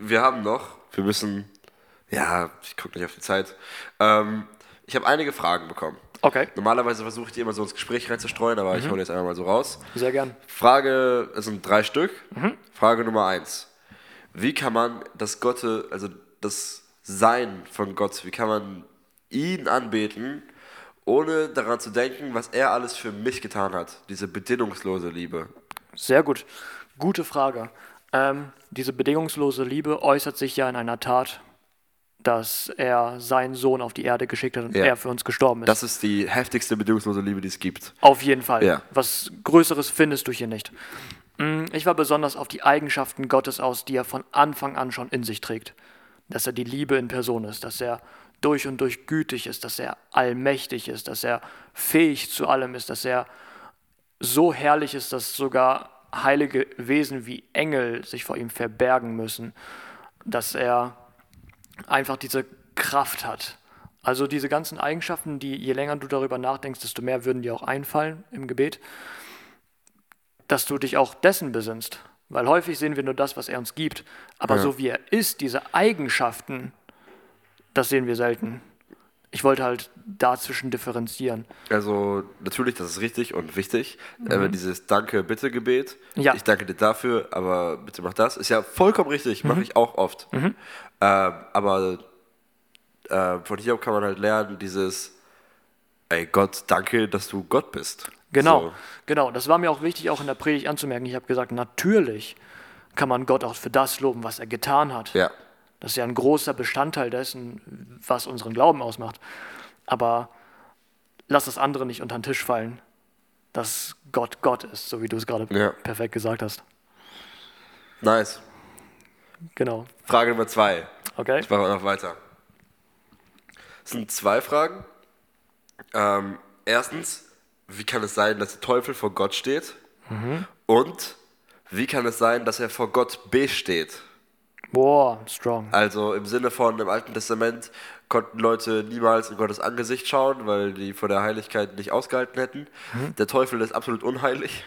wir 0.00 0.22
haben 0.22 0.42
noch, 0.42 0.76
wir 0.92 1.04
müssen, 1.04 1.44
ja, 2.10 2.50
ich 2.62 2.76
gucke 2.76 2.98
nicht 2.98 3.04
auf 3.04 3.14
die 3.14 3.20
Zeit. 3.20 3.54
Ähm, 3.98 4.46
ich 4.86 4.96
habe 4.96 5.06
einige 5.06 5.32
Fragen 5.32 5.68
bekommen. 5.68 5.96
Okay, 6.22 6.48
Normalerweise 6.54 7.02
versuche 7.02 7.28
ich 7.28 7.32
die 7.32 7.40
immer 7.40 7.52
so 7.52 7.62
ins 7.62 7.72
Gespräch 7.72 8.10
reinzustreuen, 8.10 8.58
aber 8.58 8.76
ich 8.76 8.90
hole 8.90 8.98
jetzt 8.98 9.08
einmal 9.10 9.24
mal 9.24 9.34
so 9.34 9.44
raus. 9.44 9.78
sehr 9.94 10.12
gern. 10.12 10.36
Frage, 10.46 11.30
es 11.34 11.46
sind 11.46 11.66
drei 11.66 11.82
Stück. 11.82 12.10
Frage 12.74 13.04
Nummer 13.04 13.26
eins. 13.26 13.68
Wie 14.34 14.52
kann 14.52 14.72
man 14.74 15.02
das 15.16 15.40
Gotte, 15.40 15.88
also 15.90 16.08
das 16.40 16.82
Sein 17.02 17.62
von 17.70 17.94
Gott, 17.94 18.24
wie 18.26 18.30
kann 18.30 18.48
man 18.48 18.84
ihn 19.30 19.66
anbeten, 19.66 20.42
ohne 21.06 21.48
daran 21.48 21.80
zu 21.80 21.90
denken, 21.90 22.34
was 22.34 22.48
er 22.48 22.70
alles 22.70 22.96
für 22.96 23.12
mich 23.12 23.40
getan 23.40 23.72
hat? 23.72 23.96
Diese 24.10 24.28
bedingungslose 24.28 25.08
Liebe. 25.08 25.48
Sehr 25.94 26.22
gut. 26.22 26.44
Gute 26.98 27.24
Frage. 27.24 27.70
Ähm, 28.12 28.52
diese 28.70 28.92
bedingungslose 28.92 29.64
Liebe 29.64 30.02
äußert 30.02 30.36
sich 30.36 30.56
ja 30.56 30.68
in 30.68 30.76
einer 30.76 30.98
Tat, 31.00 31.40
dass 32.22 32.68
er 32.76 33.18
seinen 33.18 33.54
Sohn 33.54 33.80
auf 33.80 33.94
die 33.94 34.04
Erde 34.04 34.26
geschickt 34.26 34.56
hat 34.56 34.64
und 34.64 34.74
Ja. 34.76 34.84
er 34.84 34.96
für 34.96 35.08
uns 35.08 35.24
gestorben 35.24 35.62
ist. 35.62 35.68
Das 35.68 35.82
ist 35.82 36.02
die 36.02 36.28
heftigste 36.28 36.76
bedingungslose 36.76 37.20
Liebe, 37.20 37.40
die 37.40 37.48
es 37.48 37.58
gibt. 37.58 37.94
Auf 38.00 38.22
jeden 38.22 38.42
Fall. 38.42 38.62
Ja. 38.64 38.82
Was 38.90 39.30
Größeres 39.44 39.88
findest 39.88 40.28
du 40.28 40.32
hier 40.32 40.46
nicht. 40.46 40.70
Mm, 41.38 41.64
Ich 41.72 41.86
war 41.86 41.94
besonders 41.94 42.36
auf 42.36 42.48
die 42.48 42.62
Eigenschaften 42.62 43.28
Gottes 43.28 43.58
aus, 43.60 43.84
die 43.86 43.96
er 43.96 44.04
von 44.04 44.24
Anfang 44.32 44.76
an 44.76 44.92
schon 44.92 45.08
in 45.08 45.24
sich 45.24 45.40
trägt. 45.40 45.74
Dass 46.28 46.46
er 46.46 46.52
die 46.52 46.64
Liebe 46.64 46.96
in 46.96 47.08
Person 47.08 47.44
ist, 47.44 47.64
dass 47.64 47.80
er 47.80 48.02
durch 48.42 48.66
und 48.66 48.78
durch 48.80 49.06
gütig 49.06 49.46
ist, 49.46 49.64
dass 49.64 49.78
er 49.78 49.96
allmächtig 50.12 50.88
ist, 50.88 51.08
dass 51.08 51.24
er 51.24 51.40
fähig 51.72 52.30
zu 52.30 52.48
allem 52.48 52.74
ist, 52.74 52.90
dass 52.90 53.04
er 53.04 53.26
so 54.20 54.52
herrlich 54.52 54.94
ist, 54.94 55.12
dass 55.12 55.34
sogar 55.34 55.99
heilige 56.14 56.66
Wesen 56.76 57.26
wie 57.26 57.44
Engel 57.52 58.04
sich 58.04 58.24
vor 58.24 58.36
ihm 58.36 58.50
verbergen 58.50 59.14
müssen, 59.16 59.52
dass 60.24 60.54
er 60.54 60.96
einfach 61.86 62.16
diese 62.16 62.44
Kraft 62.74 63.24
hat. 63.24 63.58
Also 64.02 64.26
diese 64.26 64.48
ganzen 64.48 64.78
Eigenschaften, 64.78 65.38
die 65.38 65.56
je 65.56 65.72
länger 65.72 65.96
du 65.96 66.06
darüber 66.06 66.38
nachdenkst, 66.38 66.80
desto 66.80 67.02
mehr 67.02 67.24
würden 67.24 67.42
dir 67.42 67.54
auch 67.54 67.62
einfallen 67.62 68.24
im 68.30 68.46
Gebet, 68.46 68.80
dass 70.48 70.64
du 70.64 70.78
dich 70.78 70.96
auch 70.96 71.14
dessen 71.14 71.52
besinnst. 71.52 72.00
Weil 72.28 72.48
häufig 72.48 72.78
sehen 72.78 72.96
wir 72.96 73.02
nur 73.02 73.14
das, 73.14 73.36
was 73.36 73.48
er 73.48 73.58
uns 73.58 73.74
gibt. 73.74 74.04
Aber 74.38 74.56
Ja. 74.56 74.62
so 74.62 74.78
wie 74.78 74.88
er 74.88 75.00
ist, 75.12 75.40
diese 75.40 75.74
Eigenschaften, 75.74 76.72
das 77.74 77.88
sehen 77.88 78.06
wir 78.06 78.16
selten. 78.16 78.62
Ich 79.32 79.44
wollte 79.44 79.62
halt 79.62 79.90
dazwischen 80.06 80.70
differenzieren. 80.72 81.44
Also 81.68 82.24
natürlich, 82.40 82.74
das 82.74 82.90
ist 82.90 83.00
richtig 83.00 83.32
und 83.34 83.54
wichtig. 83.54 83.96
Aber 84.28 84.48
dieses 84.48 84.86
Danke-Bitte-Gebet, 84.86 85.96
Ja. 86.16 86.34
ich 86.34 86.42
danke 86.42 86.66
dir 86.66 86.74
dafür, 86.74 87.28
aber 87.30 87.76
bitte 87.76 88.02
mach 88.02 88.12
das, 88.14 88.36
ist 88.36 88.48
ja 88.48 88.62
vollkommen 88.62 89.08
richtig, 89.10 89.44
mache 89.44 89.62
ich 89.62 89.76
auch 89.76 89.94
oft. 89.94 90.26
Ähm, 90.32 90.54
aber 90.98 91.98
äh, 93.08 93.38
von 93.44 93.58
hier 93.58 93.76
kann 93.78 93.92
man 93.94 94.02
halt 94.02 94.18
lernen, 94.18 94.58
dieses, 94.58 95.14
ey 96.08 96.26
Gott, 96.26 96.64
danke, 96.66 97.08
dass 97.08 97.28
du 97.28 97.44
Gott 97.44 97.70
bist. 97.72 98.10
Genau, 98.32 98.60
So. 98.62 98.72
genau. 99.06 99.30
Das 99.30 99.46
war 99.48 99.58
mir 99.58 99.70
auch 99.70 99.82
wichtig, 99.82 100.10
auch 100.10 100.20
in 100.20 100.26
der 100.26 100.34
Predigt 100.34 100.66
anzumerken. 100.68 101.06
Ich 101.06 101.14
habe 101.14 101.26
gesagt, 101.26 101.52
natürlich 101.52 102.36
kann 102.96 103.08
man 103.08 103.26
Gott 103.26 103.44
auch 103.44 103.54
für 103.54 103.70
das 103.70 104.00
loben, 104.00 104.24
was 104.24 104.38
er 104.40 104.46
getan 104.46 104.92
hat. 104.92 105.14
Ja, 105.14 105.30
Das 105.80 105.92
ist 105.92 105.96
ja 105.96 106.04
ein 106.04 106.14
großer 106.14 106.52
Bestandteil 106.54 107.10
dessen, 107.10 108.00
was 108.06 108.26
unseren 108.26 108.52
Glauben 108.52 108.82
ausmacht. 108.82 109.18
Aber 109.86 110.28
lass 111.28 111.46
das 111.46 111.58
andere 111.58 111.86
nicht 111.86 112.02
unter 112.02 112.18
den 112.18 112.22
Tisch 112.22 112.44
fallen, 112.44 112.80
dass 113.52 113.96
Gott 114.12 114.42
Gott 114.42 114.64
ist, 114.64 114.88
so 114.88 115.00
wie 115.02 115.08
du 115.08 115.16
es 115.16 115.26
gerade 115.26 115.46
Ja. 115.56 115.70
perfekt 115.70 116.12
gesagt 116.12 116.42
hast. 116.42 116.62
nice. 118.00 118.40
Genau. 119.54 119.86
Frage 120.04 120.32
Nummer 120.32 120.46
zwei. 120.46 120.86
Okay? 121.16 121.40
Ich 121.40 121.48
mache 121.48 121.62
noch 121.62 121.82
weiter. 121.82 122.14
Es 123.84 123.92
sind 123.92 124.10
zwei 124.10 124.42
Fragen. 124.42 124.84
Ähm, 125.94 126.38
erstens, 126.66 127.24
wie 127.66 127.84
kann 127.84 128.02
es 128.02 128.14
sein, 128.14 128.38
dass 128.38 128.52
der 128.52 128.60
Teufel 128.60 128.92
vor 128.92 129.14
Gott 129.14 129.34
steht? 129.34 129.74
Und 130.66 131.16
wie 131.70 131.86
kann 131.86 132.04
es 132.04 132.18
sein, 132.18 132.44
dass 132.44 132.60
er 132.60 132.68
vor 132.68 132.92
Gott 132.92 133.30
besteht? 133.30 134.02
Boah, 134.72 135.18
strong. 135.26 135.68
Also 135.72 136.14
im 136.14 136.26
Sinne 136.26 136.50
von 136.50 136.78
im 136.78 136.88
Alten 136.88 137.12
Testament 137.12 137.70
konnten 138.08 138.38
Leute 138.38 138.84
niemals 138.88 139.30
in 139.30 139.36
Gottes 139.36 139.60
Angesicht 139.60 140.06
schauen, 140.08 140.46
weil 140.46 140.72
die 140.72 140.92
vor 140.92 141.08
der 141.08 141.22
Heiligkeit 141.22 141.76
nicht 141.76 141.92
ausgehalten 141.92 142.38
hätten. 142.40 142.66
Der 143.18 143.26
Teufel 143.26 143.60
ist 143.60 143.72
absolut 143.72 144.02
unheilig. 144.02 144.64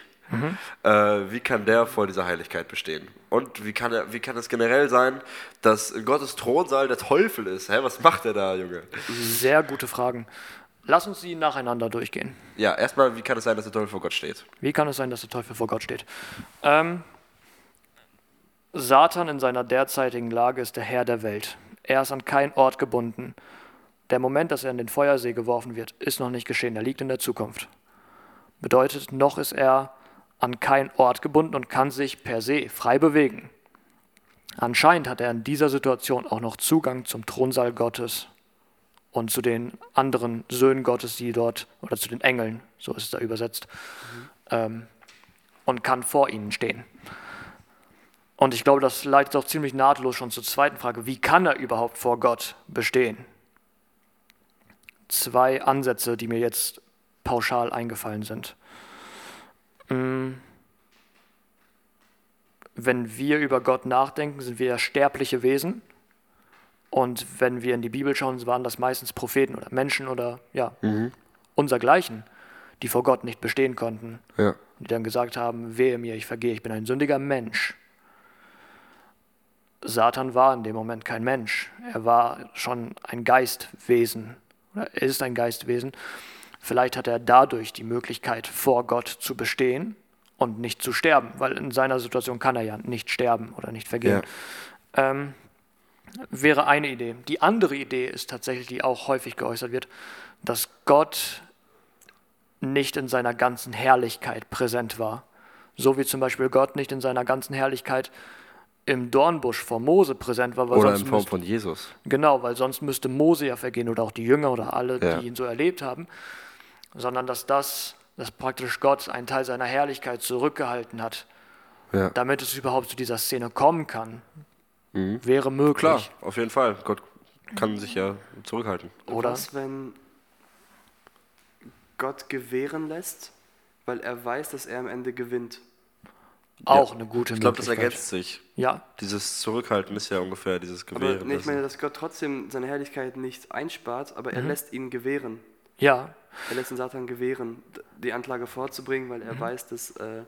Äh, 0.82 0.90
wie 1.30 1.40
kann 1.40 1.64
der 1.66 1.86
vor 1.86 2.06
dieser 2.06 2.24
Heiligkeit 2.24 2.68
bestehen? 2.68 3.08
Und 3.28 3.64
wie 3.64 3.72
kann, 3.72 3.92
er, 3.92 4.12
wie 4.12 4.20
kann 4.20 4.36
es 4.36 4.48
generell 4.48 4.88
sein, 4.88 5.20
dass 5.62 5.90
in 5.90 6.04
Gottes 6.04 6.34
Thronsaal 6.36 6.88
der 6.88 6.96
Teufel 6.96 7.46
ist? 7.46 7.68
Hä, 7.68 7.78
was 7.82 8.00
macht 8.00 8.24
er 8.24 8.32
da, 8.32 8.54
Junge? 8.54 8.82
Sehr 9.08 9.62
gute 9.62 9.86
Fragen. 9.86 10.26
Lass 10.86 11.06
uns 11.06 11.20
die 11.20 11.34
nacheinander 11.34 11.88
durchgehen. 11.88 12.36
Ja, 12.56 12.74
erstmal, 12.74 13.16
wie 13.16 13.22
kann 13.22 13.38
es 13.38 13.44
sein, 13.44 13.56
dass 13.56 13.64
der 13.64 13.72
Teufel 13.72 13.88
vor 13.88 14.00
Gott 14.00 14.12
steht? 14.12 14.44
Wie 14.60 14.72
kann 14.72 14.86
es 14.88 14.96
sein, 14.96 15.10
dass 15.10 15.22
der 15.22 15.30
Teufel 15.30 15.54
vor 15.54 15.66
Gott 15.66 15.82
steht? 15.82 16.04
Ähm, 16.62 17.02
Satan 18.76 19.28
in 19.28 19.38
seiner 19.38 19.62
derzeitigen 19.62 20.32
Lage 20.32 20.60
ist 20.60 20.74
der 20.74 20.82
Herr 20.82 21.04
der 21.04 21.22
Welt. 21.22 21.56
Er 21.84 22.02
ist 22.02 22.10
an 22.10 22.24
keinen 22.24 22.52
Ort 22.54 22.76
gebunden. 22.76 23.36
Der 24.10 24.18
Moment, 24.18 24.50
dass 24.50 24.64
er 24.64 24.72
in 24.72 24.78
den 24.78 24.88
Feuersee 24.88 25.32
geworfen 25.32 25.76
wird, 25.76 25.92
ist 26.00 26.18
noch 26.18 26.28
nicht 26.28 26.44
geschehen. 26.44 26.74
Er 26.74 26.82
liegt 26.82 27.00
in 27.00 27.06
der 27.06 27.20
Zukunft. 27.20 27.68
Bedeutet, 28.60 29.12
noch 29.12 29.38
ist 29.38 29.52
er 29.52 29.94
an 30.40 30.58
keinen 30.58 30.90
Ort 30.96 31.22
gebunden 31.22 31.54
und 31.54 31.68
kann 31.68 31.92
sich 31.92 32.24
per 32.24 32.42
se 32.42 32.68
frei 32.68 32.98
bewegen. 32.98 33.48
Anscheinend 34.56 35.08
hat 35.08 35.20
er 35.20 35.30
in 35.30 35.44
dieser 35.44 35.68
Situation 35.68 36.26
auch 36.26 36.40
noch 36.40 36.56
Zugang 36.56 37.04
zum 37.04 37.26
Thronsaal 37.26 37.72
Gottes 37.72 38.26
und 39.12 39.30
zu 39.30 39.40
den 39.40 39.72
anderen 39.92 40.42
Söhnen 40.48 40.82
Gottes, 40.82 41.14
die 41.16 41.30
dort, 41.30 41.68
oder 41.80 41.96
zu 41.96 42.08
den 42.08 42.20
Engeln, 42.22 42.60
so 42.78 42.92
ist 42.92 43.04
es 43.04 43.10
da 43.10 43.18
übersetzt, 43.18 43.68
ähm, 44.50 44.88
und 45.64 45.84
kann 45.84 46.02
vor 46.02 46.28
ihnen 46.28 46.50
stehen. 46.50 46.84
Und 48.36 48.54
ich 48.54 48.64
glaube, 48.64 48.80
das 48.80 49.04
leitet 49.04 49.36
auch 49.36 49.44
ziemlich 49.44 49.74
nahtlos 49.74 50.16
schon 50.16 50.30
zur 50.30 50.42
zweiten 50.42 50.76
Frage. 50.76 51.06
Wie 51.06 51.20
kann 51.20 51.46
er 51.46 51.56
überhaupt 51.56 51.98
vor 51.98 52.18
Gott 52.18 52.56
bestehen? 52.66 53.18
Zwei 55.08 55.62
Ansätze, 55.62 56.16
die 56.16 56.26
mir 56.26 56.38
jetzt 56.38 56.80
pauschal 57.22 57.72
eingefallen 57.72 58.22
sind. 58.22 58.56
Mm. 59.88 60.32
Wenn 62.76 63.16
wir 63.16 63.38
über 63.38 63.60
Gott 63.60 63.86
nachdenken, 63.86 64.40
sind 64.40 64.58
wir 64.58 64.66
ja 64.66 64.78
sterbliche 64.78 65.42
Wesen. 65.44 65.82
Und 66.90 67.26
wenn 67.38 67.62
wir 67.62 67.74
in 67.74 67.82
die 67.82 67.88
Bibel 67.88 68.16
schauen, 68.16 68.44
waren 68.46 68.64
das 68.64 68.78
meistens 68.78 69.12
Propheten 69.12 69.54
oder 69.54 69.68
Menschen 69.70 70.08
oder 70.08 70.40
ja, 70.52 70.72
unsergleichen, 71.54 72.24
die 72.82 72.88
vor 72.88 73.04
Gott 73.04 73.22
nicht 73.22 73.40
bestehen 73.40 73.76
konnten. 73.76 74.18
Ja. 74.36 74.50
Und 74.50 74.56
die 74.80 74.94
dann 74.94 75.04
gesagt 75.04 75.36
haben, 75.36 75.78
wehe 75.78 75.98
mir, 75.98 76.16
ich 76.16 76.26
vergehe, 76.26 76.52
ich 76.52 76.62
bin 76.62 76.72
ein 76.72 76.86
sündiger 76.86 77.20
Mensch. 77.20 77.76
Satan 79.84 80.34
war 80.34 80.54
in 80.54 80.62
dem 80.62 80.74
Moment 80.74 81.04
kein 81.04 81.22
Mensch. 81.22 81.70
Er 81.92 82.04
war 82.04 82.50
schon 82.54 82.94
ein 83.02 83.24
Geistwesen. 83.24 84.36
Oder 84.74 84.88
er 84.94 85.02
ist 85.02 85.22
ein 85.22 85.34
Geistwesen. 85.34 85.92
Vielleicht 86.58 86.96
hat 86.96 87.06
er 87.06 87.18
dadurch 87.18 87.72
die 87.72 87.84
Möglichkeit, 87.84 88.46
vor 88.46 88.86
Gott 88.86 89.08
zu 89.08 89.36
bestehen 89.36 89.96
und 90.38 90.58
nicht 90.58 90.82
zu 90.82 90.92
sterben, 90.92 91.32
weil 91.36 91.52
in 91.58 91.70
seiner 91.70 92.00
Situation 92.00 92.38
kann 92.38 92.56
er 92.56 92.62
ja 92.62 92.78
nicht 92.78 93.10
sterben 93.10 93.52
oder 93.56 93.70
nicht 93.70 93.86
vergehen. 93.86 94.22
Ähm, 94.94 95.34
wäre 96.30 96.66
eine 96.66 96.88
Idee. 96.88 97.16
Die 97.28 97.42
andere 97.42 97.76
Idee 97.76 98.06
ist 98.06 98.30
tatsächlich, 98.30 98.66
die 98.66 98.82
auch 98.82 99.08
häufig 99.08 99.36
geäußert 99.36 99.72
wird, 99.72 99.88
dass 100.42 100.68
Gott 100.84 101.42
nicht 102.60 102.96
in 102.96 103.08
seiner 103.08 103.34
ganzen 103.34 103.72
Herrlichkeit 103.72 104.48
präsent 104.50 104.98
war. 104.98 105.24
So 105.76 105.98
wie 105.98 106.04
zum 106.04 106.20
Beispiel 106.20 106.48
Gott 106.48 106.76
nicht 106.76 106.92
in 106.92 107.00
seiner 107.00 107.24
ganzen 107.24 107.52
Herrlichkeit 107.54 108.10
im 108.86 109.10
Dornbusch 109.10 109.62
vor 109.62 109.80
Mose 109.80 110.14
präsent 110.14 110.56
war. 110.56 110.68
Weil 110.68 110.78
Oder 110.78 110.88
sonst 110.90 111.00
in 111.02 111.06
Form 111.06 111.16
müsste- 111.18 111.30
von 111.30 111.42
Jesus. 111.42 111.88
Genau, 112.04 112.42
weil 112.42 112.56
sonst 112.56 112.82
müsste 112.82 113.08
Mose 113.08 113.46
ja 113.46 113.56
vergehen 113.56 113.88
oder 113.88 114.02
auch 114.02 114.12
die 114.12 114.24
Jünger 114.24 114.50
oder 114.52 114.74
alle, 114.74 114.98
Ja. 115.02 115.18
die 115.18 115.26
ihn 115.26 115.34
so 115.36 115.44
erlebt 115.44 115.80
haben, 115.82 116.06
sondern 116.94 117.26
dass 117.26 117.46
das, 117.46 117.94
dass 118.16 118.30
praktisch 118.30 118.80
Gott 118.80 119.08
einen 119.08 119.26
Teil 119.26 119.44
seiner 119.44 119.64
Herrlichkeit 119.64 120.22
zurückgehalten 120.22 121.02
hat, 121.02 121.26
Ja. 121.92 122.10
damit 122.10 122.42
es 122.42 122.54
überhaupt 122.56 122.90
zu 122.90 122.96
dieser 122.96 123.18
Szene 123.18 123.48
kommen 123.50 123.86
kann, 123.86 124.20
wäre 124.92 125.50
möglich. 125.50 125.78
Klar, 125.80 126.02
auf 126.20 126.36
jeden 126.36 126.50
Fall. 126.50 126.76
Gott 126.84 127.02
kann 127.56 127.78
sich 127.78 127.94
ja 127.94 128.16
zurückhalten. 128.44 128.90
Oder? 129.06 129.32
Was, 129.32 129.54
wenn 129.54 129.92
Gott 131.98 132.28
gewähren 132.28 132.88
lässt, 132.88 133.32
weil 133.86 134.00
er 134.00 134.24
weiß, 134.24 134.50
dass 134.50 134.66
er 134.66 134.78
am 134.80 134.88
Ende 134.88 135.12
gewinnt? 135.12 135.60
Auch 136.66 136.94
eine 136.94 137.04
gute 137.06 137.34
Ich 137.34 137.40
glaube, 137.40 137.56
das 137.58 137.68
ergänzt 137.68 138.08
sich. 138.08 138.40
Ja, 138.56 138.82
Dieses 139.00 139.40
Zurückhalten 139.40 139.96
ist 139.96 140.08
ja 140.10 140.20
ungefähr 140.20 140.58
dieses 140.58 140.86
Aber 140.88 141.00
Gewähren. 141.00 141.28
nee, 141.28 141.34
ich 141.36 141.44
meine, 141.46 141.60
dass 141.62 141.78
Gott 141.78 141.94
trotzdem 141.94 142.50
seine 142.50 142.66
Herrlichkeit 142.66 143.16
nicht 143.16 143.52
einspart, 143.52 144.16
aber 144.16 144.32
er 144.32 144.42
lässt 144.42 144.72
ihn 144.72 144.90
gewähren. 144.90 145.40
ja, 145.78 146.14
Er 146.50 146.56
lässt 146.56 146.70
den 146.70 146.76
Satan 146.76 147.06
gewähren, 147.06 147.62
die 147.98 148.12
Anklage 148.12 148.46
vorzubringen, 148.46 149.10
weil 149.10 149.22
er 149.22 149.38
weiß, 149.38 149.66
dass 149.68 149.90
äh, 149.96 150.22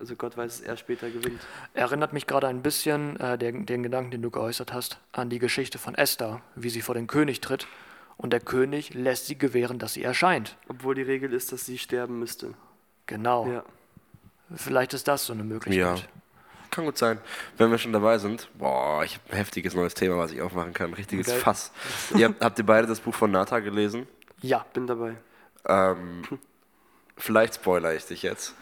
Also 0.00 0.16
Gott 0.16 0.36
weiß 0.36 0.54
es 0.54 0.60
erst 0.60 0.80
später 0.80 1.08
gewinnt. 1.10 1.40
Erinnert 1.74 2.12
mich 2.12 2.26
gerade 2.26 2.48
ein 2.48 2.62
bisschen, 2.62 3.20
äh, 3.20 3.38
den, 3.38 3.64
den 3.66 3.82
Gedanken, 3.84 4.10
den 4.10 4.22
du 4.22 4.30
geäußert 4.30 4.72
hast, 4.72 4.98
an 5.12 5.30
die 5.30 5.38
Geschichte 5.38 5.78
von 5.78 5.94
Esther, 5.94 6.40
wie 6.56 6.70
sie 6.70 6.80
vor 6.80 6.94
den 6.96 7.06
König 7.06 7.40
tritt 7.42 7.68
und 8.16 8.32
der 8.32 8.40
König 8.40 8.94
lässt 8.94 9.26
sie 9.26 9.36
gewähren, 9.38 9.78
dass 9.78 9.92
sie 9.92 10.02
erscheint. 10.02 10.56
Obwohl 10.68 10.94
die 10.94 11.02
Regel 11.02 11.32
ist, 11.32 11.52
dass 11.52 11.64
sie 11.66 11.78
sterben 11.78 12.18
müsste. 12.18 12.54
Genau. 13.06 13.46
Ja. 13.46 13.64
Vielleicht 14.56 14.94
ist 14.94 15.06
das 15.08 15.26
so 15.26 15.32
eine 15.32 15.44
Möglichkeit. 15.44 15.98
Ja. 15.98 16.04
Kann 16.70 16.84
gut 16.86 16.98
sein. 16.98 17.18
Wenn 17.56 17.70
wir 17.70 17.78
schon 17.78 17.92
dabei 17.92 18.18
sind, 18.18 18.48
boah, 18.58 19.04
ich 19.04 19.14
habe 19.14 19.30
ein 19.30 19.36
heftiges 19.36 19.74
neues 19.74 19.94
Thema, 19.94 20.18
was 20.18 20.32
ich 20.32 20.42
aufmachen 20.42 20.72
kann. 20.72 20.92
Richtiges 20.94 21.26
Geil. 21.28 21.38
Fass. 21.38 21.70
ihr 22.16 22.34
habt, 22.40 22.58
ihr 22.58 22.66
beide 22.66 22.86
das 22.88 23.00
Buch 23.00 23.14
von 23.14 23.30
Nata 23.30 23.60
gelesen? 23.60 24.08
Ja. 24.42 24.64
Bin 24.72 24.86
dabei. 24.86 25.14
Ähm, 25.66 26.22
vielleicht 27.16 27.54
spoiler 27.56 27.94
ich 27.94 28.04
dich 28.06 28.22
jetzt. 28.22 28.54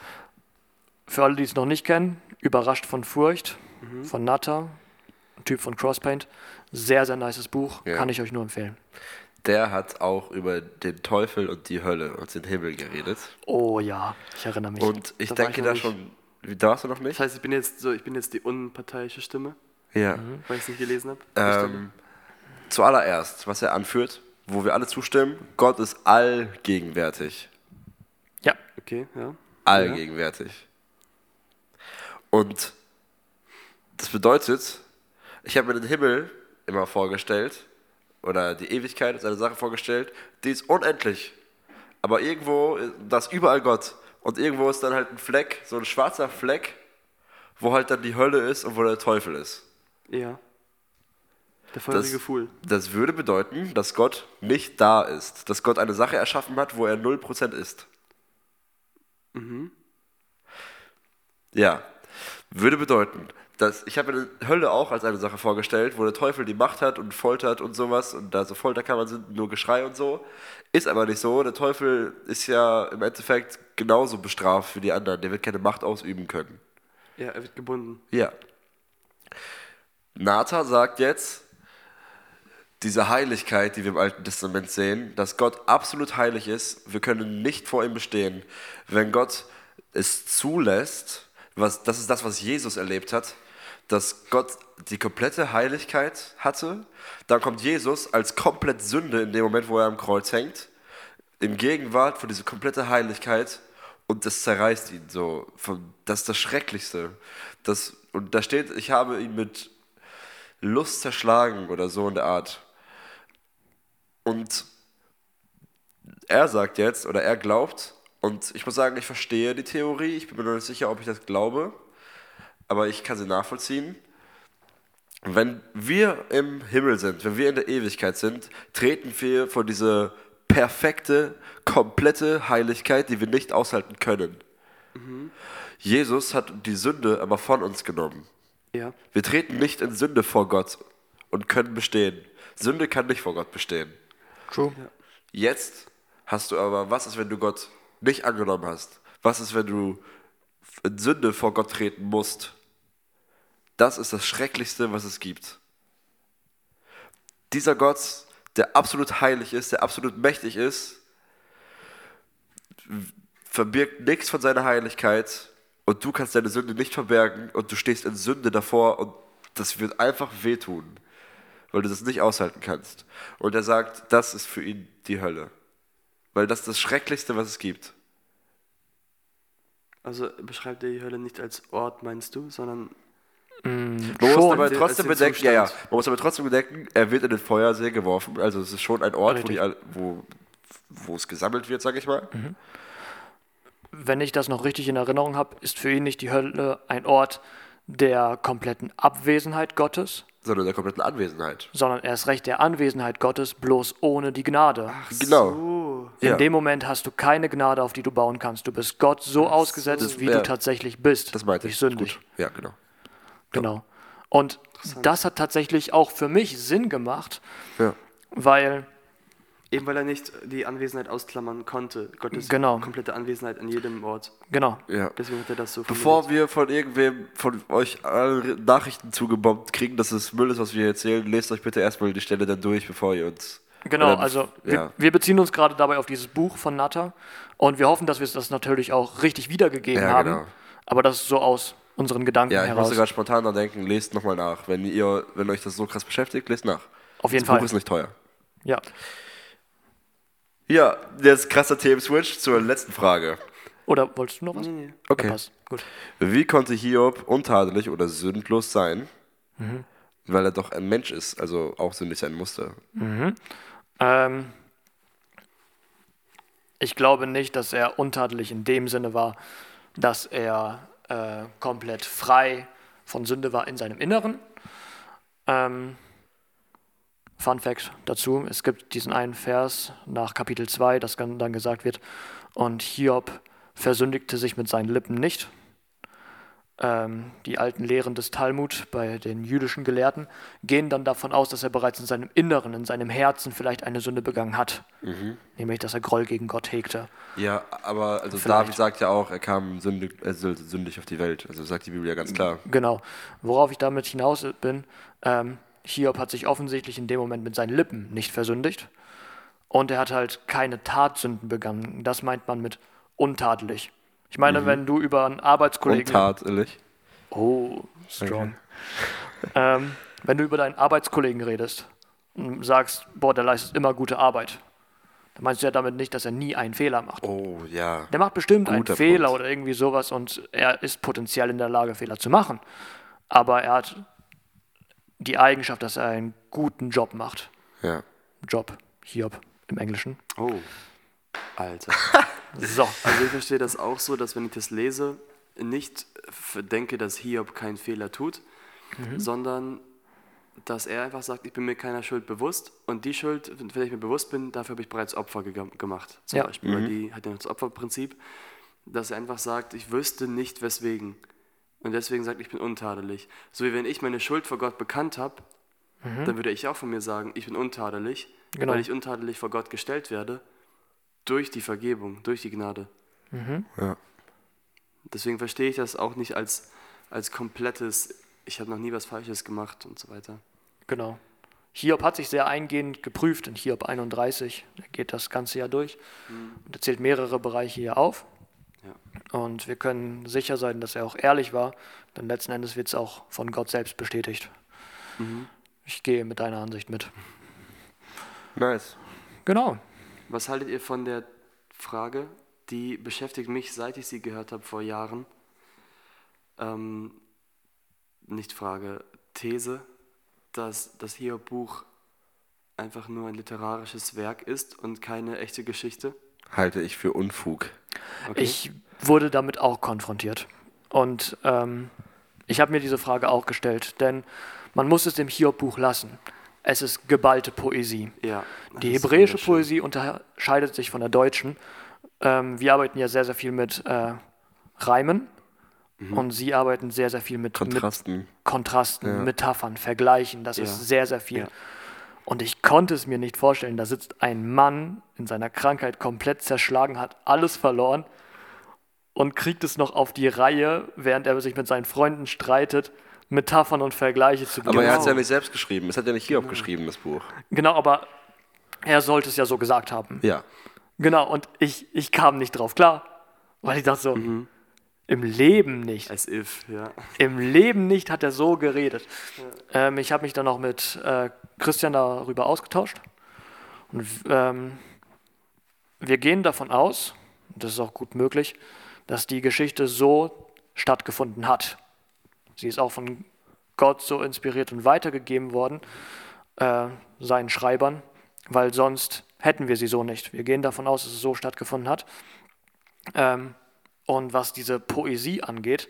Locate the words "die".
1.36-1.42, 11.68-11.82, 18.34-18.40, 38.54-38.70, 40.44-40.50, 48.02-48.14, 64.40-64.48, 66.44-66.54, 74.80-74.92, 83.76-83.84, 94.88-94.98, 119.54-119.64, 133.10-133.20, 136.66-136.74, 175.08-175.20, 180.90-181.02, 189.48-189.60, 196.22-196.30, 204.32-204.42, 207.92-208.02, 220.44-220.66, 232.12-232.20, 287.46-287.58, 301.06-301.20, 301.86-301.92, 335.18-335.36, 353.06-353.14, 356.88-357.14, 371.50-371.60, 372.42-372.50, 402.70-402.96, 428.80-428.92, 450.12-450.26, 479.26-479.40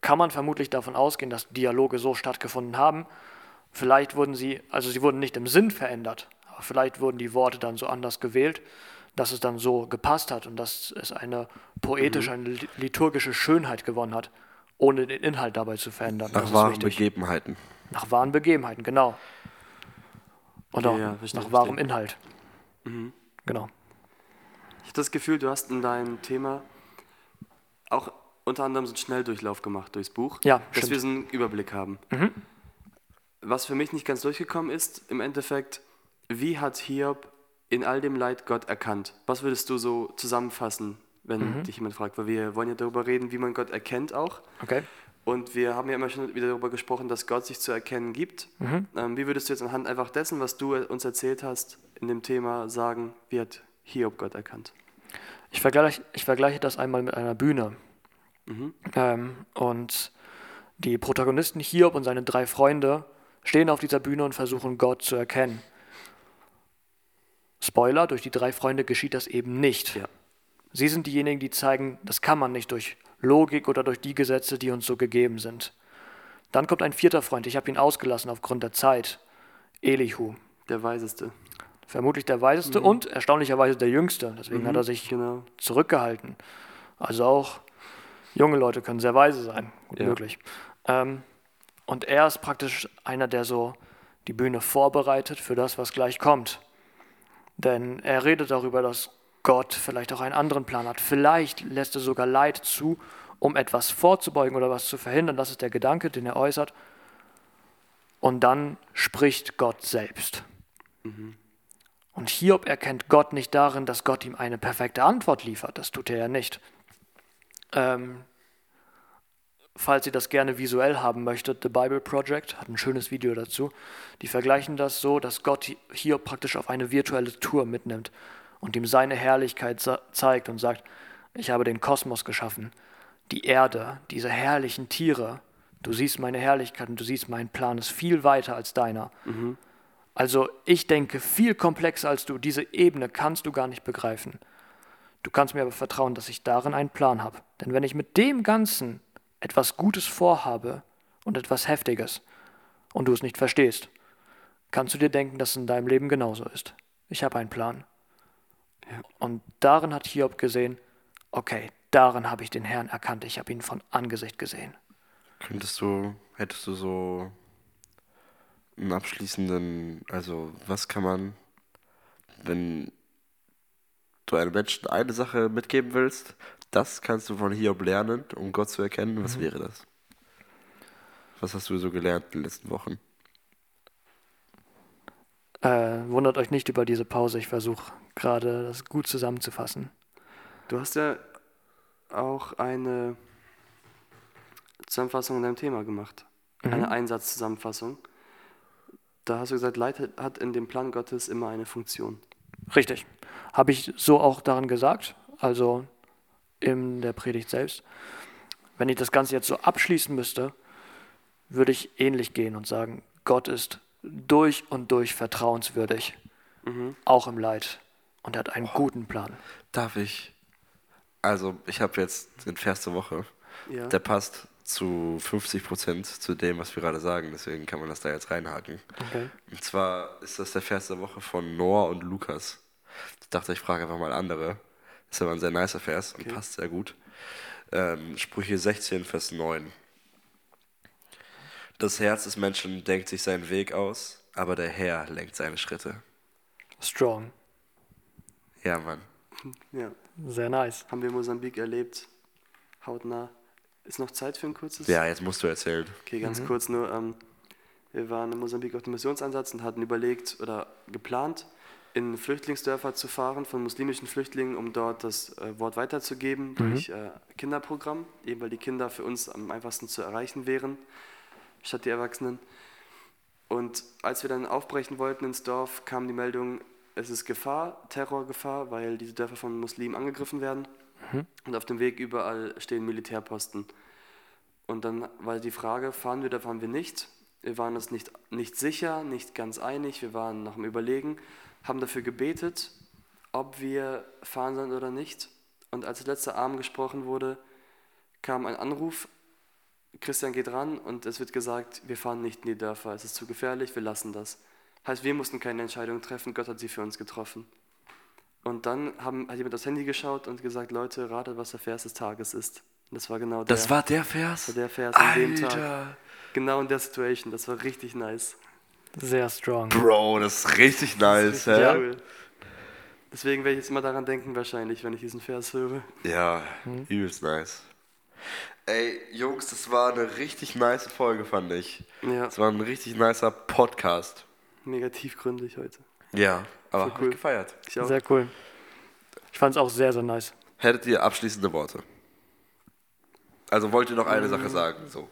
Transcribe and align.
kann 0.00 0.18
man 0.18 0.30
vermutlich 0.30 0.70
davon 0.70 0.96
ausgehen, 0.96 1.30
dass 1.30 1.48
Dialoge 1.48 1.98
so 1.98 2.14
stattgefunden 2.14 2.78
haben. 2.78 3.06
Vielleicht 3.70 4.16
wurden 4.16 4.34
sie, 4.34 4.60
also 4.70 4.90
sie 4.90 5.02
wurden 5.02 5.18
nicht 5.18 5.36
im 5.36 5.46
Sinn 5.46 5.70
verändert, 5.70 6.28
aber 6.50 6.62
vielleicht 6.62 7.00
wurden 7.00 7.18
die 7.18 7.34
Worte 7.34 7.58
dann 7.58 7.76
so 7.76 7.86
anders 7.86 8.18
gewählt, 8.18 8.62
dass 9.14 9.32
es 9.32 9.40
dann 9.40 9.58
so 9.58 9.86
gepasst 9.86 10.30
hat 10.30 10.46
und 10.46 10.56
dass 10.56 10.92
es 10.92 11.12
eine 11.12 11.48
poetische, 11.80 12.32
eine 12.32 12.48
li- 12.48 12.68
liturgische 12.76 13.34
Schönheit 13.34 13.84
gewonnen 13.84 14.14
hat, 14.14 14.30
ohne 14.80 15.06
den 15.06 15.22
Inhalt 15.22 15.56
dabei 15.56 15.76
zu 15.76 15.90
verändern. 15.90 16.30
Nach 16.32 16.52
wahren 16.52 16.70
wichtig. 16.72 16.96
Begebenheiten. 16.96 17.56
Nach 17.90 18.10
wahren 18.10 18.32
Begebenheiten, 18.32 18.82
genau. 18.82 19.16
Oder 20.72 20.92
Ja, 20.92 20.98
ja, 20.98 21.14
verstehe, 21.16 21.40
nach 21.42 21.52
wahrem 21.52 21.76
verstehe. 21.76 21.84
Inhalt. 21.84 22.16
Genau. 23.46 23.68
Ich 24.82 24.84
habe 24.88 24.92
das 24.94 25.10
Gefühl, 25.10 25.38
du 25.38 25.48
hast 25.50 25.70
in 25.70 25.82
deinem 25.82 26.22
Thema 26.22 26.62
auch 27.90 28.12
unter 28.44 28.64
anderem 28.64 28.86
so 28.86 28.90
einen 28.92 28.96
Schnelldurchlauf 28.96 29.62
gemacht 29.62 29.94
durchs 29.94 30.10
Buch, 30.10 30.40
Ja, 30.44 30.58
dass 30.72 30.78
stimmt. 30.78 30.90
wir 30.90 31.00
so 31.00 31.06
einen 31.08 31.28
Überblick 31.28 31.72
haben. 31.72 31.98
Was 33.42 33.66
für 33.66 33.74
mich 33.74 33.92
nicht 33.92 34.06
ganz 34.06 34.22
durchgekommen 34.22 34.70
ist, 34.70 35.10
im 35.10 35.20
Endeffekt, 35.20 35.82
wie 36.28 36.58
hat 36.58 36.78
Hiob 36.78 37.30
in 37.68 37.84
all 37.84 38.00
dem 38.00 38.16
Leid 38.16 38.46
Gott 38.46 38.68
erkannt? 38.68 39.14
Was 39.26 39.42
würdest 39.42 39.68
du 39.70 39.78
so 39.78 40.12
zusammenfassen, 40.16 40.96
wenn 41.30 41.62
dich 41.62 41.76
jemand 41.76 41.94
fragt? 41.94 42.18
Weil 42.18 42.26
wir 42.26 42.54
wollen 42.54 42.68
ja 42.68 42.74
darüber 42.74 43.06
reden, 43.06 43.32
wie 43.32 43.38
man 43.38 43.54
Gott 43.54 43.70
erkennt 43.70 44.12
auch. 44.12 44.40
Okay. 44.62 44.82
Und 45.24 45.54
wir 45.54 45.74
haben 45.74 45.88
ja 45.88 45.94
immer 45.94 46.10
schon 46.10 46.34
wieder 46.34 46.48
darüber 46.48 46.70
gesprochen, 46.70 47.08
dass 47.08 47.26
Gott 47.26 47.46
sich 47.46 47.60
zu 47.60 47.72
erkennen 47.72 48.12
gibt. 48.12 48.48
Ähm, 48.96 49.16
wie 49.16 49.26
würdest 49.26 49.48
du 49.48 49.52
jetzt 49.52 49.62
anhand 49.62 49.86
einfach 49.86 50.10
dessen, 50.10 50.40
was 50.40 50.56
du 50.56 50.74
uns 50.76 51.04
erzählt 51.04 51.42
hast, 51.42 51.78
in 52.00 52.08
dem 52.08 52.22
Thema 52.22 52.68
sagen, 52.68 53.14
wie 53.28 53.40
hat 53.40 53.62
Hiob 53.82 54.18
Gott 54.18 54.34
erkannt? 54.34 54.72
Ich 55.50 55.60
vergleiche, 55.60 56.02
ich 56.12 56.24
vergleiche 56.24 56.60
das 56.60 56.78
einmal 56.78 57.02
mit 57.02 57.14
einer 57.14 57.34
Bühne. 57.34 57.76
Ähm, 58.94 59.36
und 59.54 60.12
die 60.78 60.98
Protagonisten 60.98 61.60
Hiob 61.60 61.94
und 61.94 62.04
seine 62.04 62.22
drei 62.22 62.46
Freunde 62.46 63.04
stehen 63.44 63.68
auf 63.68 63.80
dieser 63.80 64.00
Bühne 64.00 64.24
und 64.24 64.34
versuchen 64.34 64.78
Gott 64.78 65.02
zu 65.02 65.16
erkennen. 65.16 65.62
Spoiler, 67.62 68.06
durch 68.06 68.22
die 68.22 68.30
drei 68.30 68.52
Freunde 68.52 68.84
geschieht 68.84 69.12
das 69.14 69.26
eben 69.26 69.60
nicht. 69.60 69.94
Ja. 69.94 70.08
Sie 70.72 70.88
sind 70.88 71.06
diejenigen, 71.06 71.40
die 71.40 71.50
zeigen, 71.50 71.98
das 72.02 72.20
kann 72.20 72.38
man 72.38 72.52
nicht 72.52 72.70
durch 72.72 72.96
Logik 73.20 73.68
oder 73.68 73.82
durch 73.82 74.00
die 74.00 74.14
Gesetze, 74.14 74.58
die 74.58 74.70
uns 74.70 74.86
so 74.86 74.96
gegeben 74.96 75.38
sind. 75.38 75.74
Dann 76.52 76.66
kommt 76.66 76.82
ein 76.82 76.92
vierter 76.92 77.22
Freund, 77.22 77.46
ich 77.46 77.56
habe 77.56 77.70
ihn 77.70 77.76
ausgelassen 77.76 78.30
aufgrund 78.30 78.62
der 78.62 78.72
Zeit, 78.72 79.20
Elihu. 79.82 80.34
Der 80.68 80.82
Weiseste. 80.82 81.32
Vermutlich 81.86 82.24
der 82.24 82.40
Weiseste 82.40 82.80
und 82.80 83.06
erstaunlicherweise 83.06 83.76
der 83.76 83.88
Jüngste. 83.88 84.34
Deswegen 84.38 84.66
hat 84.66 84.76
er 84.76 84.84
sich 84.84 85.08
Genau. 85.08 85.42
zurückgehalten. 85.58 86.36
Also 86.98 87.24
auch 87.24 87.60
junge 88.34 88.56
Leute 88.56 88.80
können 88.80 89.00
sehr 89.00 89.14
weise 89.14 89.42
sein, 89.42 89.72
gut 89.88 89.98
Ja. 89.98 90.06
möglich. 90.06 90.38
Ähm, 90.86 91.22
und 91.86 92.04
er 92.04 92.28
ist 92.28 92.38
praktisch 92.38 92.88
einer, 93.02 93.26
der 93.26 93.44
so 93.44 93.74
die 94.28 94.32
Bühne 94.32 94.60
vorbereitet 94.60 95.40
für 95.40 95.56
das, 95.56 95.78
was 95.78 95.92
gleich 95.92 96.20
kommt. 96.20 96.60
Denn 97.56 97.98
er 98.00 98.24
redet 98.24 98.52
darüber, 98.52 98.82
dass 98.82 99.10
Gott 99.42 99.74
vielleicht 99.74 100.12
auch 100.12 100.20
einen 100.20 100.34
anderen 100.34 100.64
Plan 100.64 100.86
hat. 100.86 101.00
Vielleicht 101.00 101.62
lässt 101.62 101.94
er 101.94 102.00
sogar 102.00 102.26
Leid 102.26 102.56
zu, 102.58 102.98
um 103.38 103.56
etwas 103.56 103.90
vorzubeugen 103.90 104.56
oder 104.56 104.70
was 104.70 104.86
zu 104.86 104.98
verhindern. 104.98 105.36
Das 105.36 105.50
ist 105.50 105.62
der 105.62 105.70
Gedanke, 105.70 106.10
den 106.10 106.26
er 106.26 106.36
äußert. 106.36 106.72
Und 108.20 108.40
dann 108.40 108.76
spricht 108.92 109.56
Gott 109.56 109.82
selbst. 109.82 110.44
Und 112.12 112.28
Hiob 112.28 112.68
erkennt 112.68 113.08
Gott 113.08 113.32
nicht 113.32 113.54
darin, 113.54 113.86
dass 113.86 114.04
Gott 114.04 114.26
ihm 114.26 114.34
eine 114.34 114.58
perfekte 114.58 115.02
Antwort 115.02 115.44
liefert. 115.44 115.78
Das 115.78 115.90
tut 115.90 116.10
er 116.10 116.18
ja 116.18 116.28
nicht. 116.28 116.60
Ähm, 117.72 118.24
falls 119.74 120.04
ihr 120.04 120.12
das 120.12 120.28
gerne 120.28 120.58
visuell 120.58 120.98
haben 120.98 121.24
möchtet, 121.24 121.62
The 121.62 121.70
Bible 121.70 122.00
Project 122.00 122.60
hat 122.60 122.68
ein 122.68 122.76
schönes 122.76 123.10
Video 123.10 123.34
dazu. 123.34 123.70
Die 124.20 124.28
vergleichen 124.28 124.76
das 124.76 125.00
so, 125.00 125.18
dass 125.18 125.42
Gott 125.42 125.72
Hiob 125.92 126.24
praktisch 126.24 126.56
auf 126.56 126.68
eine 126.68 126.90
virtuelle 126.90 127.32
Tour 127.40 127.64
mitnimmt 127.64 128.10
und 128.60 128.76
ihm 128.76 128.86
seine 128.86 129.16
Herrlichkeit 129.16 129.80
zeigt 130.12 130.48
und 130.48 130.58
sagt, 130.58 130.84
ich 131.34 131.50
habe 131.50 131.64
den 131.64 131.80
Kosmos 131.80 132.24
geschaffen, 132.24 132.72
die 133.32 133.44
Erde, 133.44 133.98
diese 134.10 134.28
herrlichen 134.28 134.88
Tiere. 134.88 135.40
Du 135.82 135.92
siehst 135.92 136.18
meine 136.18 136.38
Herrlichkeit 136.38 136.88
und 136.88 137.00
du 137.00 137.04
siehst, 137.04 137.28
mein 137.28 137.48
Plan 137.48 137.78
ist 137.78 137.90
viel 137.90 138.22
weiter 138.24 138.54
als 138.54 138.74
deiner. 138.74 139.10
Also 140.14 140.48
ich 140.64 140.86
denke 140.86 141.20
viel 141.20 141.54
komplexer 141.54 142.10
als 142.10 142.26
du. 142.26 142.36
Diese 142.36 142.66
Ebene 142.74 143.08
kannst 143.08 143.46
du 143.46 143.52
gar 143.52 143.66
nicht 143.66 143.84
begreifen. 143.84 144.38
Du 145.22 145.30
kannst 145.30 145.54
mir 145.54 145.62
aber 145.62 145.72
vertrauen, 145.72 146.14
dass 146.14 146.28
ich 146.28 146.42
darin 146.42 146.74
einen 146.74 146.90
Plan 146.90 147.22
habe. 147.22 147.38
Denn 147.60 147.72
wenn 147.72 147.82
ich 147.82 147.94
mit 147.94 148.16
dem 148.16 148.42
Ganzen 148.42 149.00
etwas 149.40 149.76
Gutes 149.76 150.06
vorhabe 150.06 150.82
und 151.24 151.38
etwas 151.38 151.68
Heftiges 151.68 152.22
und 152.92 153.06
du 153.06 153.12
es 153.12 153.22
nicht 153.22 153.38
verstehst, 153.38 153.88
kannst 154.70 154.94
du 154.94 154.98
dir 154.98 155.10
denken, 155.10 155.38
dass 155.38 155.50
es 155.50 155.56
in 155.56 155.66
deinem 155.66 155.86
Leben 155.86 156.08
genauso 156.08 156.44
ist. 156.46 156.74
Ich 157.08 157.22
habe 157.22 157.38
einen 157.38 157.50
Plan. 157.50 157.84
Und 159.18 159.42
darin 159.60 159.94
hat 159.94 160.06
Hiob 160.06 160.38
gesehen, 160.38 160.78
okay, 161.30 161.70
darin 161.90 162.30
habe 162.30 162.42
ich 162.42 162.50
den 162.50 162.64
Herrn 162.64 162.88
erkannt. 162.88 163.24
Ich 163.24 163.38
habe 163.38 163.52
ihn 163.52 163.62
von 163.62 163.82
Angesicht 163.90 164.38
gesehen. 164.38 164.74
Könntest 165.40 165.80
du, 165.80 166.14
hättest 166.34 166.66
du 166.66 166.74
so 166.74 167.32
einen 168.76 168.92
abschließenden, 168.92 170.02
also 170.10 170.52
was 170.66 170.88
kann 170.88 171.02
man, 171.02 171.34
wenn 172.42 172.92
du 174.26 174.36
einem 174.36 174.52
Menschen 174.52 174.88
eine 174.88 175.12
Sache 175.12 175.48
mitgeben 175.48 175.92
willst, 175.92 176.34
das 176.70 177.02
kannst 177.02 177.28
du 177.28 177.36
von 177.36 177.52
Hiob 177.52 177.82
lernen, 177.82 178.24
um 178.36 178.52
Gott 178.52 178.70
zu 178.70 178.82
erkennen, 178.82 179.22
was 179.22 179.40
wäre 179.40 179.58
das? 179.58 179.86
Was 181.40 181.54
hast 181.54 181.70
du 181.70 181.78
so 181.78 181.90
gelernt 181.90 182.26
in 182.26 182.40
den 182.40 182.44
letzten 182.44 182.70
Wochen? 182.70 182.98
Äh, 185.62 186.08
wundert 186.08 186.38
euch 186.38 186.50
nicht 186.50 186.68
über 186.68 186.84
diese 186.84 187.04
Pause. 187.04 187.38
Ich 187.38 187.48
versuche 187.48 187.92
gerade 188.14 188.64
das 188.64 188.84
gut 188.84 189.06
zusammenzufassen. 189.06 189.90
Du 190.68 190.80
hast 190.80 190.94
ja 190.96 191.16
auch 192.10 192.54
eine 192.54 193.16
Zusammenfassung 194.86 195.36
in 195.36 195.42
deinem 195.42 195.56
Thema 195.56 195.84
gemacht. 195.84 196.24
Eine 196.62 196.90
Einsatzzusammenfassung. 196.90 197.98
Da 199.24 199.38
hast 199.38 199.50
du 199.50 199.54
gesagt, 199.54 199.76
Leid 199.76 200.10
hat 200.18 200.38
in 200.38 200.52
dem 200.52 200.66
Plan 200.66 200.92
Gottes 200.92 201.28
immer 201.28 201.48
eine 201.48 201.66
Funktion. 201.66 202.20
Richtig. 202.74 203.06
Habe 203.52 203.72
ich 203.72 203.92
so 203.96 204.20
auch 204.20 204.40
daran 204.40 204.68
gesagt, 204.68 205.14
also 205.38 205.86
in 206.58 207.00
der 207.00 207.12
Predigt 207.12 207.48
selbst. 207.48 207.82
Wenn 208.78 208.88
ich 208.88 208.96
das 208.96 209.12
Ganze 209.12 209.34
jetzt 209.34 209.46
so 209.46 209.56
abschließen 209.56 210.14
müsste, 210.14 210.52
würde 211.48 211.72
ich 211.72 211.90
ähnlich 212.00 212.34
gehen 212.34 212.56
und 212.56 212.66
sagen, 212.66 213.02
Gott 213.24 213.48
ist 213.48 213.80
durch 214.02 214.64
und 214.70 214.90
durch 214.92 215.14
vertrauenswürdig, 215.14 216.16
auch 217.04 217.26
im 217.26 217.38
Leid. 217.38 217.80
Und 218.22 218.36
er 218.36 218.40
hat 218.40 218.54
einen 218.54 218.66
guten 218.66 219.06
Plan. 219.06 219.36
Darf 219.72 219.96
ich? 219.96 220.32
Also, 221.22 221.56
ich 221.66 221.80
habe 221.80 222.00
jetzt 222.00 222.46
den 222.46 222.56
Vers 222.56 222.84
der 222.84 222.94
Woche. 222.94 223.24
Ja. 223.70 223.86
Der 223.86 223.98
passt 223.98 224.46
zu 224.64 225.18
50 225.20 225.64
Prozent 225.64 226.06
zu 226.06 226.34
dem, 226.34 226.58
was 226.58 226.74
wir 226.76 226.82
gerade 226.82 227.00
sagen. 227.00 227.30
Deswegen 227.32 227.66
kann 227.66 227.80
man 227.80 227.88
das 227.88 228.00
da 228.00 228.10
jetzt 228.10 228.30
reinhaken. 228.30 228.80
Okay. 229.08 229.28
Und 229.50 229.64
zwar 229.64 230.22
ist 230.22 230.38
das 230.38 230.52
der 230.52 230.62
Vers 230.62 230.88
der 230.88 231.00
Woche 231.00 231.20
von 231.20 231.56
Noah 231.56 231.88
und 231.88 232.02
Lukas. 232.02 232.58
Ich 233.20 233.28
dachte, 233.28 233.52
ich 233.52 233.60
frage 233.60 233.84
einfach 233.84 233.98
mal 233.98 234.12
andere. 234.12 234.56
Das 235.08 235.18
ist 235.18 235.22
aber 235.22 235.32
ein 235.32 235.40
sehr 235.40 235.50
nicer 235.50 235.80
Vers 235.80 236.12
und 236.12 236.28
passt 236.28 236.54
sehr 236.54 236.68
gut. 236.68 236.94
Ähm, 237.72 238.16
Sprüche 238.16 238.58
16, 238.58 239.04
Vers 239.04 239.32
9. 239.32 239.72
Das 241.80 241.98
Herz 241.98 242.24
des 242.24 242.36
Menschen 242.36 242.84
denkt 242.84 243.08
sich 243.08 243.22
seinen 243.22 243.48
Weg 243.48 243.72
aus, 243.72 244.22
aber 244.34 244.54
der 244.54 244.68
Herr 244.68 245.08
lenkt 245.08 245.34
seine 245.34 245.56
Schritte. 245.56 246.02
Strong. 246.78 247.32
Ja, 248.62 248.78
Mann. 248.78 249.00
Ja. 249.72 249.90
Sehr 250.26 250.50
nice. 250.50 250.84
Haben 250.90 251.00
wir 251.00 251.08
in 251.08 251.14
Mosambik 251.14 251.56
erlebt. 251.56 252.06
Hautnah. 252.84 253.30
Ist 253.84 253.98
noch 253.98 254.10
Zeit 254.10 254.36
für 254.36 254.46
ein 254.46 254.52
kurzes? 254.52 254.88
Ja, 254.88 255.06
jetzt 255.06 255.22
musst 255.22 255.42
du 255.42 255.46
erzählen. 255.46 255.86
Okay, 256.02 256.20
ganz 256.20 256.44
kurz 256.44 256.68
nur. 256.68 256.92
Ähm, 256.92 257.14
wir 257.94 258.10
waren 258.10 258.30
in 258.30 258.38
Mosambik 258.38 258.74
auf 258.74 258.82
dem 258.82 258.92
Missionseinsatz 258.92 259.54
und 259.54 259.62
hatten 259.62 259.80
überlegt 259.80 260.36
oder 260.40 260.66
geplant, 260.86 261.46
in 261.94 262.18
Flüchtlingsdörfer 262.18 262.92
zu 262.92 263.08
fahren 263.08 263.46
von 263.46 263.62
muslimischen 263.62 264.06
Flüchtlingen, 264.06 264.54
um 264.54 264.74
dort 264.74 265.02
das 265.02 265.30
äh, 265.38 265.58
Wort 265.58 265.78
weiterzugeben 265.78 266.56
durch 266.56 266.90
äh, 266.90 267.08
Kinderprogramm, 267.38 268.04
eben 268.26 268.42
weil 268.42 268.50
die 268.50 268.58
Kinder 268.58 268.90
für 268.90 269.02
uns 269.02 269.30
am 269.30 269.50
einfachsten 269.50 269.88
zu 269.88 270.02
erreichen 270.02 270.46
wären, 270.46 270.76
statt 271.62 271.84
die 271.84 271.90
Erwachsenen. 271.90 272.38
Und 273.48 273.84
als 274.02 274.22
wir 274.22 274.28
dann 274.28 274.46
aufbrechen 274.46 274.98
wollten 274.98 275.24
ins 275.24 275.42
Dorf, 275.42 275.84
kam 275.84 276.06
die 276.06 276.14
Meldung, 276.14 276.60
es 276.94 277.10
ist 277.10 277.24
Gefahr, 277.24 277.88
Terrorgefahr, 277.88 278.70
weil 278.70 278.98
diese 278.98 279.14
Dörfer 279.14 279.36
von 279.36 279.58
Muslimen 279.58 279.96
angegriffen 279.96 280.40
werden. 280.40 280.68
Und 281.46 281.56
auf 281.56 281.64
dem 281.64 281.78
Weg 281.78 281.98
überall 281.98 282.54
stehen 282.58 282.84
Militärposten. 282.84 283.66
Und 284.66 284.84
dann 284.84 285.08
war 285.18 285.40
die 285.40 285.50
Frage, 285.50 285.92
fahren 285.92 286.22
wir 286.22 286.26
oder 286.26 286.40
fahren 286.40 286.60
wir 286.60 286.68
nicht? 286.68 287.08
Wir 287.42 287.58
waren 287.58 287.74
uns 287.74 287.90
nicht, 287.90 288.12
nicht 288.30 288.56
sicher, 288.56 289.02
nicht 289.02 289.34
ganz 289.34 289.58
einig, 289.58 290.02
wir 290.02 290.14
waren 290.14 290.42
noch 290.42 290.56
im 290.56 290.64
Überlegen, 290.64 291.16
haben 291.64 291.80
dafür 291.80 292.02
gebetet, 292.02 292.70
ob 293.32 293.60
wir 293.60 294.04
fahren 294.22 294.54
sollen 294.54 294.72
oder 294.72 294.90
nicht. 294.90 295.28
Und 295.70 295.84
als 295.84 295.98
der 295.98 296.08
letzte 296.08 296.34
Abend 296.34 296.58
gesprochen 296.58 297.06
wurde, 297.06 297.38
kam 298.22 298.46
ein 298.46 298.56
Anruf, 298.56 299.08
Christian 300.00 300.32
geht 300.32 300.48
ran 300.48 300.78
und 300.78 301.04
es 301.06 301.18
wird 301.20 301.32
gesagt, 301.32 301.82
wir 301.86 301.96
fahren 301.96 302.22
nicht 302.22 302.44
in 302.44 302.52
die 302.52 302.58
Dörfer, 302.58 302.94
es 302.94 303.04
ist 303.04 303.14
zu 303.14 303.26
gefährlich, 303.26 303.74
wir 303.74 303.82
lassen 303.82 304.12
das. 304.12 304.38
Heißt, 304.86 305.04
wir 305.04 305.14
mussten 305.14 305.40
keine 305.40 305.62
Entscheidung 305.62 306.00
treffen, 306.00 306.32
Gott 306.32 306.48
hat 306.48 306.58
sie 306.60 306.68
für 306.68 306.82
uns 306.82 306.96
getroffen. 306.96 307.46
Und 308.44 308.64
dann 308.64 308.94
haben, 308.98 309.28
hat 309.28 309.36
jemand 309.36 309.54
aufs 309.54 309.66
Handy 309.66 309.84
geschaut 309.84 310.26
und 310.26 310.40
gesagt, 310.42 310.70
Leute, 310.70 311.10
ratet, 311.10 311.36
was 311.36 311.50
der 311.50 311.60
Vers 311.60 311.82
des 311.82 311.92
Tages 311.92 312.32
ist. 312.32 312.62
Und 312.90 312.94
das 312.96 313.10
war 313.10 313.18
genau 313.18 313.44
der, 313.44 313.54
Das 313.56 313.68
war 313.68 313.82
der 313.82 314.04
Vers? 314.04 314.46
der 314.54 314.68
Vers 314.70 314.96
an 314.96 315.14
dem 315.18 315.36
Tag. 315.36 315.96
Genau 316.32 316.60
in 316.60 316.68
der 316.68 316.78
Situation. 316.78 317.30
Das 317.32 317.46
war 317.48 317.62
richtig 317.62 317.94
nice. 317.94 318.36
Sehr 318.96 319.28
strong. 319.28 319.68
Bro, 319.68 320.20
das 320.20 320.44
ist 320.44 320.58
richtig 320.58 320.98
nice, 320.98 321.46
Richtig 321.46 321.56
hä? 321.56 321.76
cool. 321.76 321.96
Deswegen 323.12 323.44
werde 323.44 323.54
ich 323.54 323.58
jetzt 323.64 323.70
immer 323.70 323.82
daran 323.82 324.04
denken, 324.04 324.34
wahrscheinlich, 324.34 324.82
wenn 324.84 324.92
ich 324.92 325.00
diesen 325.00 325.20
Vers 325.20 325.52
höre. 325.52 325.82
Ja, 326.04 326.42
übelst 326.88 327.22
nice. 327.22 327.62
Ey, 328.70 329.00
Jungs, 329.10 329.48
das 329.48 329.68
war 329.72 329.92
eine 329.92 330.16
richtig 330.16 330.54
nice 330.54 330.86
Folge, 330.86 331.24
fand 331.24 331.50
ich. 331.50 331.82
Ja, 332.02 332.26
Das 332.26 332.38
war 332.38 332.48
ein 332.48 332.60
richtig 332.60 332.94
nicer 332.96 333.32
Podcast. 333.32 334.24
mega 334.64 334.88
tiefgründig 334.88 335.56
heute. 335.56 335.80
Ja, 336.12 336.44
aber 336.70 336.84
hab 336.86 337.00
cool. 337.00 337.08
ich 337.08 337.14
gefeiert. 337.14 337.52
Ich 337.68 337.80
auch. 337.80 337.88
Sehr 337.88 338.00
cool. 338.08 338.28
Ich 339.32 339.38
fand 339.40 339.56
es 339.56 339.60
auch 339.60 339.68
sehr, 339.70 339.92
sehr 339.92 340.04
nice. 340.04 340.32
Hättet 340.58 340.86
ihr 340.86 341.02
abschließende 341.02 341.52
Worte? 341.52 341.82
Also 343.50 343.72
wollt 343.72 343.90
ihr 343.90 343.96
noch 343.96 344.06
eine 344.06 344.28
Sache 344.28 344.48
sagen? 344.48 344.86
So. 344.86 345.08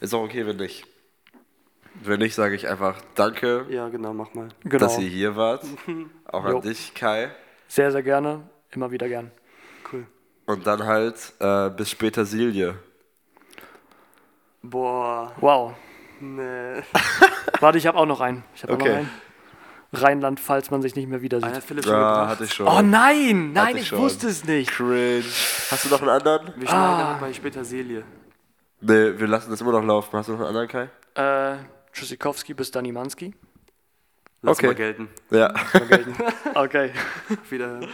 Ist 0.00 0.12
auch 0.12 0.22
okay, 0.22 0.46
wenn 0.46 0.56
nicht. 0.56 0.86
Wenn 1.94 2.18
nicht, 2.18 2.34
sage 2.34 2.54
ich 2.56 2.68
einfach 2.68 3.00
Danke, 3.14 3.64
Ja, 3.70 3.88
genau, 3.88 4.12
mach 4.12 4.34
mal. 4.34 4.48
Genau. 4.64 4.80
dass 4.84 4.98
ihr 4.98 5.08
hier 5.08 5.34
wart. 5.34 5.64
Auch 6.26 6.44
an 6.44 6.52
Jo. 6.52 6.60
dich, 6.60 6.92
Kai. 6.92 7.30
Sehr, 7.68 7.90
sehr 7.90 8.02
gerne. 8.02 8.42
Immer 8.70 8.90
wieder 8.90 9.08
gern. 9.08 9.30
Und 10.50 10.66
dann 10.66 10.84
halt 10.84 11.32
äh, 11.38 11.70
bis 11.70 11.90
später, 11.90 12.24
Silje. 12.24 12.74
Boah, 14.62 15.32
Wow. 15.40 15.72
nee. 16.20 16.82
Warte, 17.60 17.78
ich 17.78 17.86
habe 17.86 17.96
auch 17.98 18.06
noch 18.06 18.20
einen. 18.20 18.44
Ich 18.54 18.62
habe 18.62 18.72
auch 18.74 18.76
Okay. 18.80 18.88
noch 18.90 18.96
einen. 18.98 19.10
Rheinland, 19.92 20.38
falls 20.38 20.70
man 20.70 20.82
sich 20.82 20.94
nicht 20.94 21.08
mehr 21.08 21.20
wieder 21.20 21.38
Einer 21.38 21.54
sieht. 21.56 21.64
Philipp 21.64 21.84
schon 21.84 21.94
Ja, 21.94 21.98
gebracht. 22.12 22.28
hatte 22.30 22.44
ich 22.44 22.52
schon. 22.54 22.66
Oh 22.68 22.80
nein, 22.80 23.52
nein, 23.52 23.76
ich 23.76 23.90
ich, 23.92 23.92
wusste 23.98 24.28
es 24.28 24.44
nicht. 24.44 24.70
Cringe. 24.70 25.24
Hast 25.70 25.84
du 25.84 25.88
noch 25.88 26.00
einen 26.00 26.10
anderen? 26.10 26.46
Wir 26.56 26.68
schneiden 26.68 26.72
Ah. 26.72 27.14
ah. 27.14 27.18
bei 27.20 27.32
Petersilie. 27.32 28.04
Nee, 28.80 29.18
wir 29.18 29.26
lassen 29.26 29.50
das 29.50 29.60
immer 29.60 29.72
noch 29.72 29.82
laufen. 29.84 30.16
Hast 30.16 30.28
du 30.28 30.32
noch 30.32 30.46
einen 30.46 30.56
anderen, 30.56 30.68
Kai? 30.68 30.90
Äh, 31.54 31.58
Tschüssikowski 31.92 32.54
bis 32.54 32.70
Danimanski. 32.70 33.34
Lass 34.42 34.58
Okay. 34.58 34.66
mal 34.68 34.74
gelten. 34.76 35.08
Ja. 35.30 35.52
Okay. 36.54 36.92
Auf 37.30 37.50
Wiederhören. 37.50 37.88